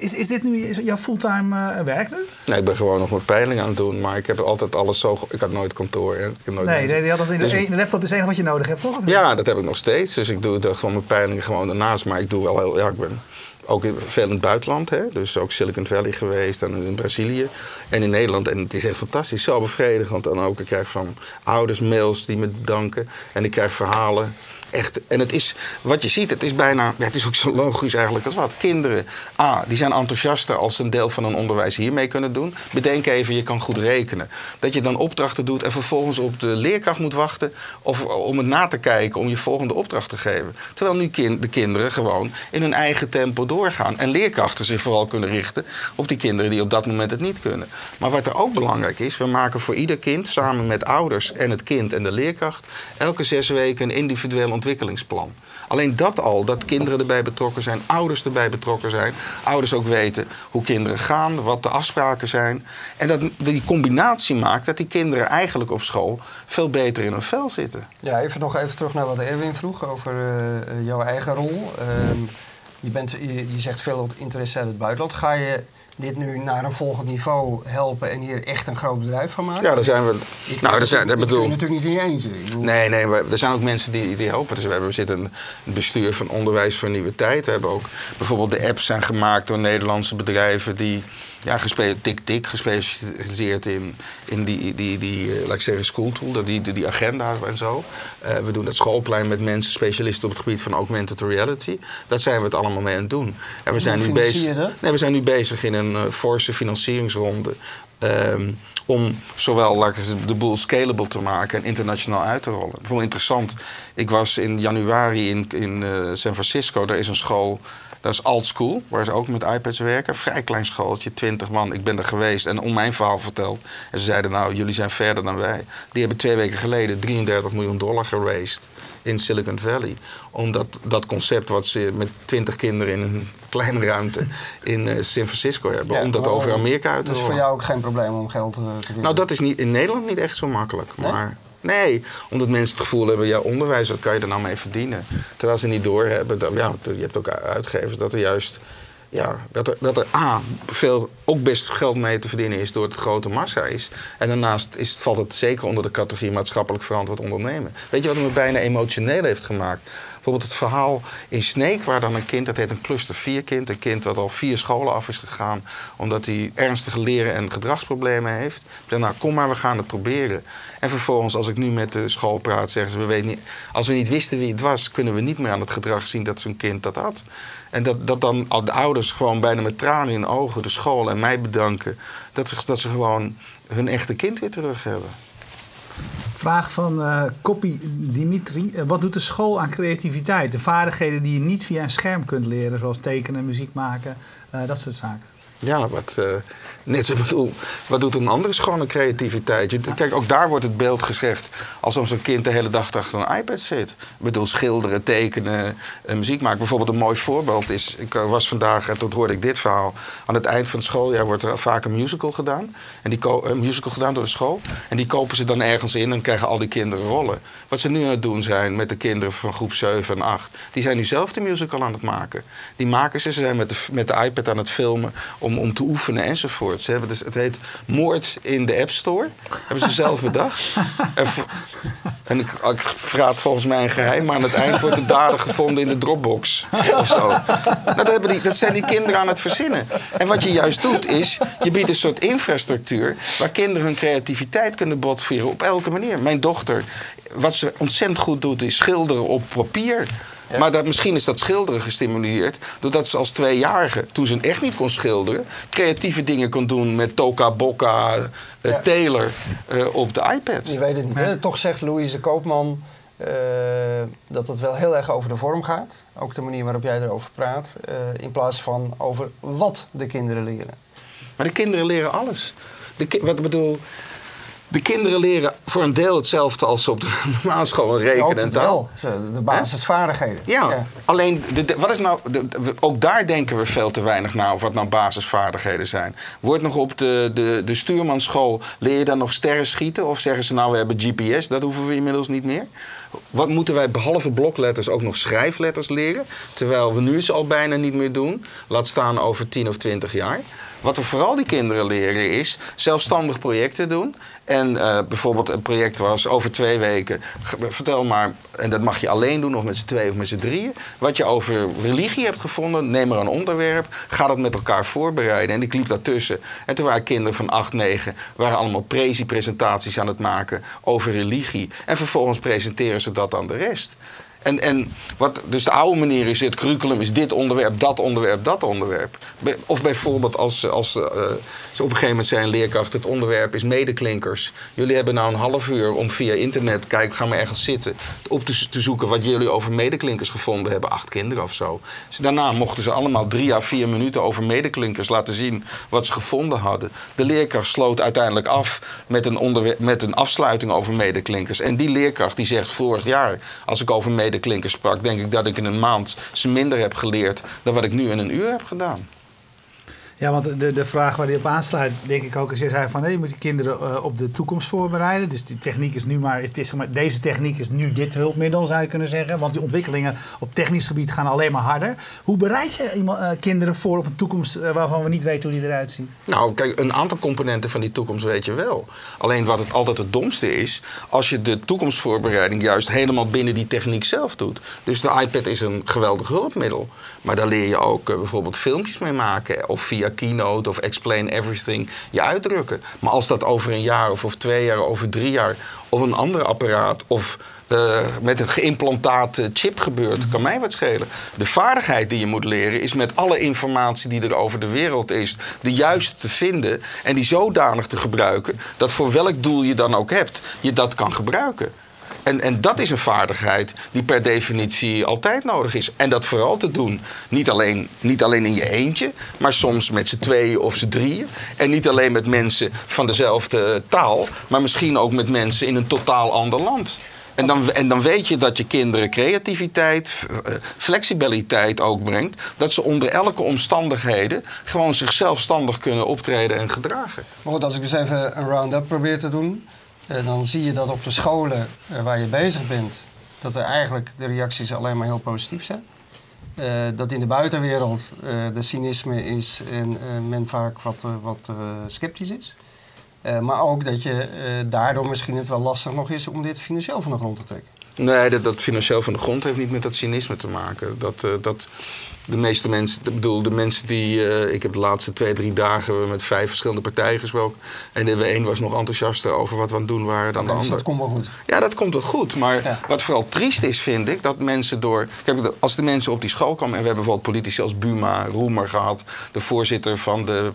[0.00, 2.16] Is, is dit nu jouw fulltime uh, werk nu?
[2.46, 4.00] Nee, ik ben gewoon nog mijn peiling aan het doen.
[4.00, 5.18] Maar ik heb altijd alles zo...
[5.30, 6.16] Ik had nooit kantoor.
[6.16, 8.26] Ik heb nooit nee, nee, je had dat in de, dus, de laptop is enige
[8.26, 8.98] wat je nodig hebt, toch?
[9.04, 10.14] Ja, dat heb ik nog steeds.
[10.14, 12.04] Dus ik doe gewoon mijn peilingen gewoon daarnaast.
[12.04, 12.78] Maar ik doe wel heel...
[12.78, 13.20] Ja, ik ben
[13.64, 14.90] ook veel in het buitenland.
[14.90, 15.02] Hè?
[15.12, 17.48] Dus ook Silicon Valley geweest en in Brazilië
[17.88, 18.48] en in Nederland.
[18.48, 20.26] En het is echt fantastisch, zo bevredigend.
[20.26, 23.08] En ook, ik krijg van ouders mails die me danken.
[23.32, 24.34] En ik krijg verhalen
[24.72, 27.94] echt, en het is, wat je ziet, het is bijna, het is ook zo logisch
[27.94, 28.56] eigenlijk als wat.
[28.56, 29.06] Kinderen,
[29.40, 32.54] A, die zijn enthousiaster als ze een deel van hun onderwijs hiermee kunnen doen.
[32.72, 34.30] Bedenk even, je kan goed rekenen.
[34.58, 38.46] Dat je dan opdrachten doet en vervolgens op de leerkracht moet wachten of om het
[38.46, 40.56] na te kijken om je volgende opdracht te geven.
[40.74, 43.98] Terwijl nu de kinderen gewoon in hun eigen tempo doorgaan.
[43.98, 47.40] En leerkrachten zich vooral kunnen richten op die kinderen die op dat moment het niet
[47.40, 47.68] kunnen.
[47.98, 51.50] Maar wat er ook belangrijk is, we maken voor ieder kind samen met ouders en
[51.50, 55.32] het kind en de leerkracht elke zes weken een individueel ontwikkelingsplan.
[55.68, 59.12] Alleen dat al, dat kinderen erbij betrokken zijn, ouders erbij betrokken zijn.
[59.44, 62.66] Ouders ook weten hoe kinderen gaan, wat de afspraken zijn.
[62.96, 67.22] En dat die combinatie maakt dat die kinderen eigenlijk op school veel beter in hun
[67.22, 67.86] vel zitten.
[68.00, 71.72] Ja, even nog even terug naar wat Erwin vroeg over uh, jouw eigen rol.
[71.78, 71.86] Uh,
[72.82, 75.12] je, bent, je, je zegt veel interesse uit het buitenland.
[75.12, 75.62] Ga je
[75.96, 79.62] dit nu naar een volgend niveau helpen en hier echt een groot bedrijf van maken?
[79.62, 80.16] Ja, daar zijn we.
[80.60, 81.48] nou, dat zijn, dat bedoel.
[81.48, 82.30] natuurlijk niet in eentje.
[82.56, 84.54] Nee, nee, maar er zijn ook mensen die, die helpen.
[84.54, 85.32] Dus we, hebben, we zitten
[85.66, 87.44] een bestuur van onderwijs voor nieuwe tijd.
[87.44, 91.02] We hebben ook bijvoorbeeld de apps zijn gemaakt door Nederlandse bedrijven die
[91.44, 91.58] ja,
[92.02, 96.86] tik-tik, gespecialiseerd in, in die, die, die uh, laat ik zeggen, schooltool, die, die, die
[96.86, 97.84] agenda en zo.
[98.24, 101.78] Uh, we doen het schoolplein met mensen, specialisten op het gebied van augmented reality.
[102.06, 103.36] Dat zijn we het allemaal mee aan het doen.
[103.62, 104.56] En we zijn nu bezig.
[104.80, 107.54] Nee, we zijn nu bezig in een uh, forse financieringsronde.
[107.98, 112.50] Um, om zowel laat ik zeggen, de boel scalable te maken en internationaal uit te
[112.50, 112.70] rollen.
[112.70, 113.54] Bijvoorbeeld interessant,
[113.94, 115.84] ik was in januari in, in
[116.16, 117.60] San Francisco, daar is een school
[118.02, 120.16] dat is Alt School, waar ze ook met iPads werken.
[120.16, 121.72] Vrij klein schooltje, 20 man.
[121.72, 123.60] Ik ben er geweest en om mijn verhaal verteld.
[123.90, 125.64] En ze zeiden, nou, jullie zijn verder dan wij.
[125.92, 128.68] Die hebben twee weken geleden 33 miljoen dollar geraced
[129.02, 129.96] in Silicon Valley.
[130.30, 134.26] Omdat dat concept wat ze met 20 kinderen in een kleine ruimte
[134.62, 136.00] in uh, San Francisco hebben.
[136.00, 138.56] om dat over Amerika uit te Dat is voor jou ook geen probleem om geld
[138.56, 139.02] uh, te verdienen?
[139.02, 140.96] Nou, dat is niet, in Nederland niet echt zo makkelijk.
[140.96, 141.34] Maar Nee,
[142.30, 145.04] omdat mensen het gevoel hebben, ja, onderwijs, wat kan je er nou mee verdienen?
[145.36, 148.60] Terwijl ze niet doorhebben, dan, ja, je hebt ook uitgevers dat er juist
[149.12, 152.84] ja, dat er, dat er A, veel, ook best geld mee te verdienen is door
[152.84, 153.90] het grote massa is.
[154.18, 157.74] En daarnaast is, valt het zeker onder de categorie maatschappelijk verantwoord ondernemen.
[157.90, 159.90] Weet je wat me bijna emotioneel heeft gemaakt?
[160.22, 163.70] Bijvoorbeeld het verhaal in Sneek, waar dan een kind, dat heet een cluster 4 kind,
[163.70, 165.64] een kind dat al vier scholen af is gegaan
[165.96, 168.64] omdat hij ernstige leren- en gedragsproblemen heeft.
[168.86, 170.44] Zeg, nou kom maar, we gaan het proberen.
[170.80, 173.40] En vervolgens, als ik nu met de school praat, zeggen ze, we weten niet,
[173.72, 176.22] als we niet wisten wie het was, kunnen we niet meer aan het gedrag zien
[176.22, 177.22] dat zo'n kind dat had.
[177.70, 181.20] En dat, dat dan de ouders gewoon bijna met tranen in ogen de school en
[181.20, 181.98] mij bedanken.
[182.32, 185.10] Dat ze, dat ze gewoon hun echte kind weer terug hebben.
[186.34, 188.70] Vraag van uh, Koppie Dimitri.
[188.74, 190.52] Eh, wat doet de school aan creativiteit?
[190.52, 194.16] De vaardigheden die je niet via een scherm kunt leren, zoals tekenen, muziek maken,
[194.54, 195.26] uh, dat soort zaken.
[195.64, 196.18] Ja, wat,
[196.84, 197.52] Net zo bedoel,
[197.86, 199.94] wat doet een andere schone creativiteit?
[199.94, 203.36] Kijk, ook daar wordt het beeld gezegd alsof zo'n kind de hele dag achter een
[203.36, 203.90] iPad zit.
[203.90, 206.58] Ik bedoel, schilderen, tekenen, uh, muziek maken.
[206.58, 209.94] Bijvoorbeeld een mooi voorbeeld is, ik eh, was vandaag, en hoorde ik dit verhaal.
[210.26, 212.74] Aan het eind van het schooljaar wordt er vaak een musical gedaan.
[213.02, 214.60] En die een musical gedaan door de school.
[214.88, 217.40] En die kopen ze dan ergens in en krijgen al die kinderen rollen.
[217.68, 220.50] Wat ze nu aan het doen zijn met de kinderen van groep 7 en 8.
[220.72, 222.42] Die zijn nu zelf de musical aan het maken.
[222.76, 225.74] Die maken ze, ze zijn met de, met de iPad aan het filmen om, om
[225.74, 226.80] te oefenen enzovoort.
[226.80, 229.28] Ze hebben dus, het heet Moord in de App Store.
[229.68, 230.76] hebben ze zelf bedacht.
[231.14, 231.26] En,
[232.24, 235.38] en ik, ik verraad volgens mij een geheim, maar aan het eind wordt de dader
[235.38, 236.66] gevonden in de Dropbox.
[236.94, 237.28] Of zo.
[237.28, 239.88] Nou, dat, hebben die, dat zijn die kinderen aan het verzinnen.
[240.18, 244.76] En wat je juist doet, is je biedt een soort infrastructuur waar kinderen hun creativiteit
[244.76, 246.18] kunnen botvieren op elke manier.
[246.18, 246.84] Mijn dochter,
[247.32, 250.06] wat ze ontzettend goed doet, is schilderen op papier.
[250.58, 254.74] Maar dat, misschien is dat schilderen gestimuleerd doordat ze als tweejarige, toen ze echt niet
[254.74, 259.30] kon schilderen, creatieve dingen kon doen met Toka Boca, uh, Taylor
[259.72, 260.68] uh, op de iPad.
[260.68, 261.14] Je weet het niet.
[261.14, 261.36] Hè?
[261.36, 262.82] Toch zegt Louise Koopman
[263.16, 263.28] uh,
[264.26, 265.94] dat het wel heel erg over de vorm gaat.
[266.18, 267.72] Ook de manier waarop jij erover praat.
[268.16, 270.74] in plaats van over wat de kinderen leren.
[271.36, 272.54] Maar de kinderen leren alles.
[272.96, 273.78] De wat ik bedoel,
[274.72, 278.50] De kinderen leren voor een deel hetzelfde als ze op de normale school rekenen en
[278.50, 278.90] taal.
[279.34, 280.42] De basisvaardigheden.
[280.46, 282.20] Ja, alleen de, wat is nou,
[282.80, 286.16] ook daar denken we veel te weinig naar over wat nou basisvaardigheden zijn.
[286.40, 290.06] Wordt nog op de, de, de stuurmanschool, leer je dan nog sterren schieten?
[290.06, 292.66] Of zeggen ze nou we hebben GPS, dat hoeven we inmiddels niet meer?
[293.30, 296.24] Wat moeten wij behalve blokletters ook nog schrijfletters leren?
[296.54, 298.44] Terwijl we nu ze al bijna niet meer doen.
[298.66, 300.40] Laat staan over 10 of 20 jaar.
[300.80, 304.14] Wat we vooral die kinderen leren is zelfstandig projecten doen.
[304.52, 307.20] En uh, bijvoorbeeld een project was over twee weken.
[307.68, 310.36] Vertel maar, en dat mag je alleen doen of met z'n tweeën of met z'n
[310.36, 310.74] drieën.
[310.98, 312.90] Wat je over religie hebt gevonden.
[312.90, 313.86] Neem er een onderwerp.
[314.08, 315.56] Ga dat met elkaar voorbereiden.
[315.56, 316.40] En ik liep daartussen.
[316.66, 318.16] En toen waren kinderen van 8, 9.
[318.36, 321.68] Waren allemaal presi-presentaties aan het maken over religie.
[321.86, 323.96] En vervolgens presenteren ze dat aan de rest.
[324.42, 328.44] En, en wat dus de oude manier is, het curriculum is dit onderwerp, dat onderwerp,
[328.44, 329.18] dat onderwerp.
[329.66, 331.02] Of bijvoorbeeld als, als uh,
[331.72, 334.52] ze op een gegeven moment zijn leerkracht, het onderwerp is medeklinkers.
[334.74, 337.96] Jullie hebben nou een half uur om via internet, kijk, ga maar ergens zitten,
[338.28, 340.90] op te, zoeken wat jullie over medeklinkers gevonden hebben.
[340.90, 341.80] Acht kinderen of zo.
[342.08, 346.12] Dus daarna mochten ze allemaal drie à vier minuten over medeklinkers laten zien wat ze
[346.12, 346.90] gevonden hadden.
[347.14, 351.60] De leerkracht sloot uiteindelijk af met een, met een afsluiting over medeklinkers.
[351.60, 355.30] En die leerkracht die zegt vorig jaar, als ik over medeklinkers klinkers sprak, denk ik
[355.30, 358.34] dat ik in een maand ze minder heb geleerd dan wat ik nu in een
[358.34, 359.08] uur heb gedaan.
[360.22, 363.00] Ja, want de, de vraag waar hij op aansluit, denk ik ook, is hij van
[363.00, 365.28] nee, je moet de kinderen uh, op de toekomst voorbereiden.
[365.28, 368.66] Dus die techniek is nu maar, is, zeg maar, deze techniek is nu dit hulpmiddel,
[368.66, 369.38] zou je kunnen zeggen.
[369.38, 371.94] Want die ontwikkelingen op technisch gebied gaan alleen maar harder.
[372.24, 375.58] Hoe bereid je uh, kinderen voor op een toekomst uh, waarvan we niet weten hoe
[375.58, 376.08] die eruit ziet?
[376.24, 378.86] Nou, kijk, een aantal componenten van die toekomst weet je wel.
[379.18, 383.66] Alleen wat het altijd het domste is, als je de toekomstvoorbereiding juist helemaal binnen die
[383.66, 384.60] techniek zelf doet.
[384.84, 386.88] Dus de iPad is een geweldig hulpmiddel.
[387.22, 391.90] Maar daar leer je ook bijvoorbeeld filmpjes mee maken of via keynote of explain everything
[392.10, 392.82] je uitdrukken.
[392.98, 395.56] Maar als dat over een jaar of, of twee jaar, over drie jaar,
[395.88, 401.08] of een ander apparaat of uh, met een geïmplantaat chip gebeurt, kan mij wat schelen.
[401.34, 405.10] De vaardigheid die je moet leren is met alle informatie die er over de wereld
[405.10, 409.74] is, de juiste te vinden en die zodanig te gebruiken dat voor welk doel je
[409.74, 411.72] dan ook hebt, je dat kan gebruiken.
[412.22, 415.90] En, en dat is een vaardigheid die per definitie altijd nodig is.
[415.96, 417.00] En dat vooral te doen.
[417.28, 421.26] Niet alleen, niet alleen in je eentje, maar soms met z'n tweeën of z'n drieën.
[421.56, 425.86] En niet alleen met mensen van dezelfde taal, maar misschien ook met mensen in een
[425.86, 427.00] totaal ander land.
[427.34, 432.42] En dan, en dan weet je dat je kinderen creativiteit, eh, flexibiliteit ook brengt.
[432.56, 437.24] Dat ze onder elke omstandigheden gewoon zichzelfstandig kunnen optreden en gedragen.
[437.42, 439.68] Maar goed, als ik dus even een round-up probeer te doen.
[440.10, 443.06] Uh, dan zie je dat op de scholen uh, waar je bezig bent,
[443.40, 445.84] dat er eigenlijk de reacties alleen maar heel positief zijn.
[446.54, 448.10] Uh, dat in de buitenwereld
[448.54, 451.50] de cynisme is en men vaak wat, wat
[451.86, 452.54] sceptisch is.
[453.40, 454.28] maar ook dat je
[454.66, 457.68] daardoor misschien het wel lastig nog is om dit financieel van de grond te trekken.
[457.94, 460.98] Nee, dat, dat financieel van de grond heeft niet met dat cynisme te maken.
[460.98, 461.68] Dat, dat,
[462.24, 464.16] de meeste mensen, ik bedoel, de mensen die.
[464.16, 467.60] Uh, ik heb de laatste twee, drie dagen met vijf verschillende partijen gesproken.
[467.92, 470.52] En de een was nog enthousiaster over wat we aan het doen waren dan de
[470.52, 470.76] dus ander.
[470.76, 471.28] dat komt wel goed.
[471.46, 472.36] Ja, dat komt wel goed.
[472.36, 475.08] Maar wat vooral triest is, vind ik, dat mensen door.
[475.24, 476.76] Kijk, als de mensen op die school komen.
[476.76, 479.04] En we hebben bijvoorbeeld politici als Buma, Roemer gehad.
[479.32, 480.52] De voorzitter van de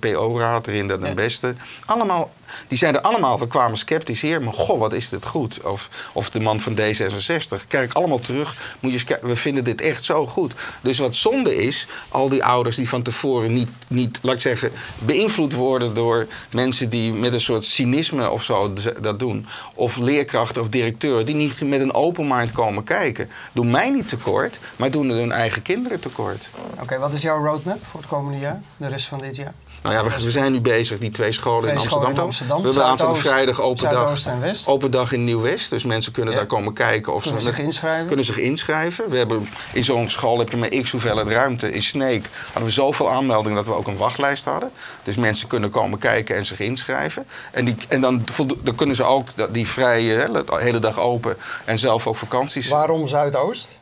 [0.00, 1.14] PO-raad, Rinda den ja.
[1.14, 1.54] Beste.
[1.86, 2.30] Allemaal
[2.68, 5.60] die zeiden allemaal, we kwamen sceptisch hier, maar goh, wat is dit goed?
[5.62, 7.66] Of, of de man van D66.
[7.68, 10.54] Kijk allemaal terug, moet je, we vinden dit echt zo goed.
[10.80, 14.72] Dus wat zonde is, al die ouders die van tevoren niet, niet laat ik zeggen,
[14.98, 19.46] beïnvloed worden door mensen die met een soort cynisme of zo dat doen.
[19.74, 23.30] Of leerkrachten of directeuren die niet met een open mind komen kijken.
[23.52, 26.48] Doen mij niet tekort, maar doen hun eigen kinderen tekort.
[26.80, 29.54] Oké, wat is jouw roadmap voor het komende jaar, de rest van dit jaar?
[29.82, 32.58] Nou ja, we, we, zijn nu bezig, die twee scholen, in, Amsterdam, in Amsterdam.
[32.58, 34.18] We hebben aanstaande vrijdag open dag,
[34.66, 35.70] open dag in Nieuw-West.
[35.70, 37.14] Dus mensen kunnen daar komen kijken.
[37.14, 38.06] Of kunnen ze zich inschrijven?
[38.06, 39.10] Kunnen zich inschrijven.
[39.10, 41.72] We hebben, in zo'n school heb je maar x hoeveelheid ruimte.
[41.72, 44.70] In Sneek hadden we zoveel aanmeldingen dat we ook een wachtlijst hadden.
[45.02, 47.26] Dus mensen kunnen komen kijken en zich inschrijven.
[47.50, 48.24] En, die, en dan,
[48.62, 52.68] dan kunnen ze ook die vrije, de hele dag open en zelf ook vakanties.
[52.68, 53.78] Waarom Zuidoost?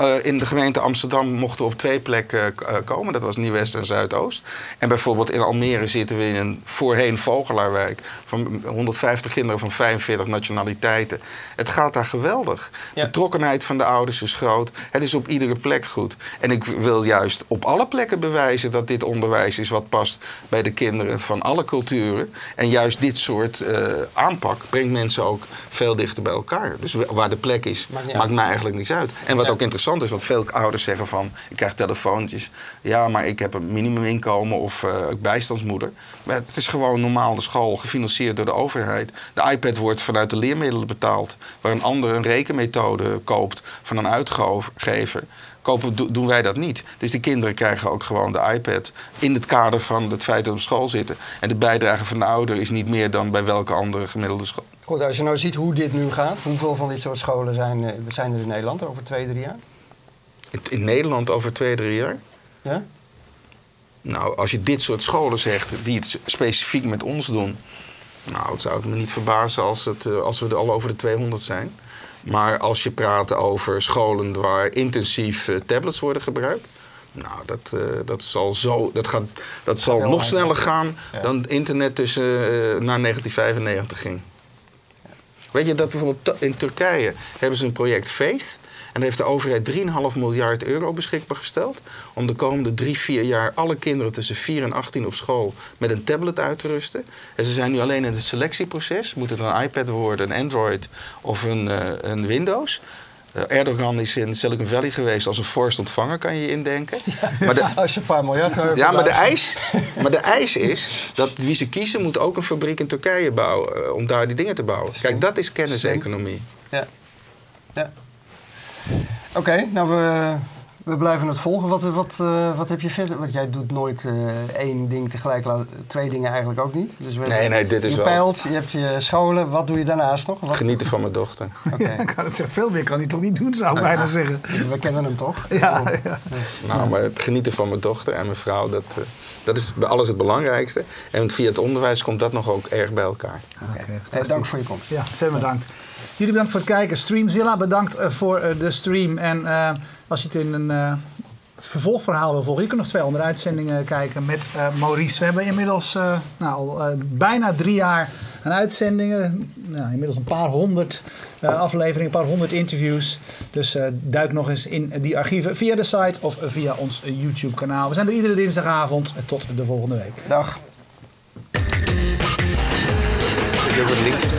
[0.00, 3.12] Uh, in de gemeente Amsterdam mochten we op twee plekken uh, komen.
[3.12, 4.42] Dat was Nieuw-West en Zuidoost.
[4.78, 8.00] En bijvoorbeeld in Almere zitten we in een voorheen Vogelaarwijk.
[8.24, 11.20] Van 150 kinderen van 45 nationaliteiten.
[11.56, 12.70] Het gaat daar geweldig.
[12.94, 14.70] De betrokkenheid van de ouders is groot.
[14.90, 16.16] Het is op iedere plek goed.
[16.40, 20.62] En ik wil juist op alle plekken bewijzen dat dit onderwijs is wat past bij
[20.62, 22.32] de kinderen van alle culturen.
[22.56, 26.76] En juist dit soort uh, aanpak brengt mensen ook veel dichter bij elkaar.
[26.80, 29.10] Dus waar de plek is, maakt, maakt mij eigenlijk niks uit.
[29.26, 31.30] En wat ook in interessant is, want veel ouders zeggen van...
[31.48, 32.50] ik krijg telefoontjes.
[32.80, 35.92] Ja, maar ik heb een minimuminkomen of uh, bijstandsmoeder.
[36.22, 39.12] Maar het is gewoon normaal de school, gefinancierd door de overheid.
[39.34, 41.36] De iPad wordt vanuit de leermiddelen betaald.
[41.60, 45.22] Waar een ander een rekenmethode koopt van een uitgever
[45.62, 46.84] kopen, doen wij dat niet.
[46.98, 50.52] Dus die kinderen krijgen ook gewoon de iPad in het kader van het feit dat
[50.52, 51.16] ze op school zitten.
[51.40, 54.64] En de bijdrage van de ouder is niet meer dan bij welke andere gemiddelde school.
[54.88, 57.84] Goed, als je nou ziet hoe dit nu gaat, hoeveel van dit soort scholen zijn,
[57.84, 59.56] eh, zijn er in Nederland over twee, drie jaar?
[60.70, 62.18] In Nederland over twee, drie jaar?
[62.62, 62.84] Ja?
[64.00, 67.56] Nou, als je dit soort scholen zegt, die het specifiek met ons doen...
[68.24, 70.88] Nou, het zou het me niet verbazen als, het, eh, als we er al over
[70.88, 71.74] de 200 zijn.
[72.20, 76.68] Maar als je praat over scholen waar intensief eh, tablets worden gebruikt.
[77.12, 79.22] Nou, dat, uh, dat zal, zo, dat gaat,
[79.64, 82.40] dat zal nog sneller gaan dan internet tussen uh,
[82.80, 84.20] naar 1995 ging.
[85.50, 88.58] Weet je dat bijvoorbeeld in Turkije hebben ze een project Faith.
[88.92, 91.78] En heeft de overheid 3,5 miljard euro beschikbaar gesteld.
[92.14, 95.90] om de komende drie, vier jaar alle kinderen tussen 4 en 18 op school met
[95.90, 97.04] een tablet uit te rusten.
[97.34, 99.14] En ze zijn nu alleen in het selectieproces.
[99.14, 100.88] Moet het een iPad worden, een Android
[101.20, 102.80] of een, uh, een Windows?
[103.38, 106.98] Uh, Erdogan is in Silicon Valley geweest als een vorst ontvangen, kan je je indenken.
[107.04, 108.76] Ja, maar de, als je een paar miljard hebt.
[108.76, 109.56] Ja, maar de, eis,
[110.02, 113.72] maar de eis is dat wie ze kiezen moet ook een fabriek in Turkije bouwen.
[113.76, 114.92] Uh, om daar die dingen te bouwen.
[115.00, 116.42] Kijk, dat is kenniseconomie.
[116.68, 116.86] Ja.
[117.74, 117.92] ja.
[119.34, 120.34] Oké, nou we,
[120.88, 121.68] we blijven het volgen.
[121.68, 123.18] Wat, wat, uh, wat heb je verder?
[123.18, 124.12] Want jij doet nooit uh,
[124.56, 125.46] één ding tegelijk,
[125.86, 126.94] twee dingen eigenlijk ook niet.
[126.98, 128.06] Dus we nee, nee, dit is je wel...
[128.06, 129.50] peilt, je hebt je scholen.
[129.50, 130.40] Wat doe je daarnaast nog?
[130.40, 130.56] Wat...
[130.56, 131.48] Genieten van mijn dochter.
[131.72, 131.86] Okay.
[131.98, 132.54] Ja, kan het zeggen.
[132.54, 134.40] Veel meer kan hij toch niet doen, zou ik bijna zeggen.
[134.68, 135.46] We kennen hem toch?
[135.50, 135.86] Ja, oh.
[136.04, 136.18] ja.
[136.66, 139.04] Nou, maar het genieten van mijn dochter en mijn vrouw, dat, uh,
[139.44, 140.84] dat is bij alles het belangrijkste.
[141.10, 143.40] En via het onderwijs komt dat nog ook erg bij elkaar.
[143.70, 144.22] Oké, okay.
[144.22, 144.88] dank voor je komst.
[144.88, 145.66] Ja, zeer bedankt.
[146.16, 146.96] Jullie bedankt voor het kijken.
[146.96, 149.18] Streamzilla, bedankt voor de stream.
[149.18, 149.70] En uh,
[150.08, 150.92] als je het in een, uh,
[151.54, 155.18] het vervolgverhaal wil volgen, je kunt nog twee andere uitzendingen kijken met uh, Maurice.
[155.18, 155.92] We hebben inmiddels
[156.36, 158.10] nou, al bijna drie jaar
[158.42, 159.52] aan uitzendingen.
[159.54, 161.02] Nou, inmiddels een paar honderd
[161.40, 163.18] afleveringen, een paar honderd interviews.
[163.50, 167.88] Dus duik nog eens in die archieven via de site of via ons YouTube kanaal.
[167.88, 169.14] We zijn er iedere dinsdagavond.
[169.24, 170.12] Tot de volgende week.
[170.28, 170.58] Dag.
[173.68, 174.37] Ik een.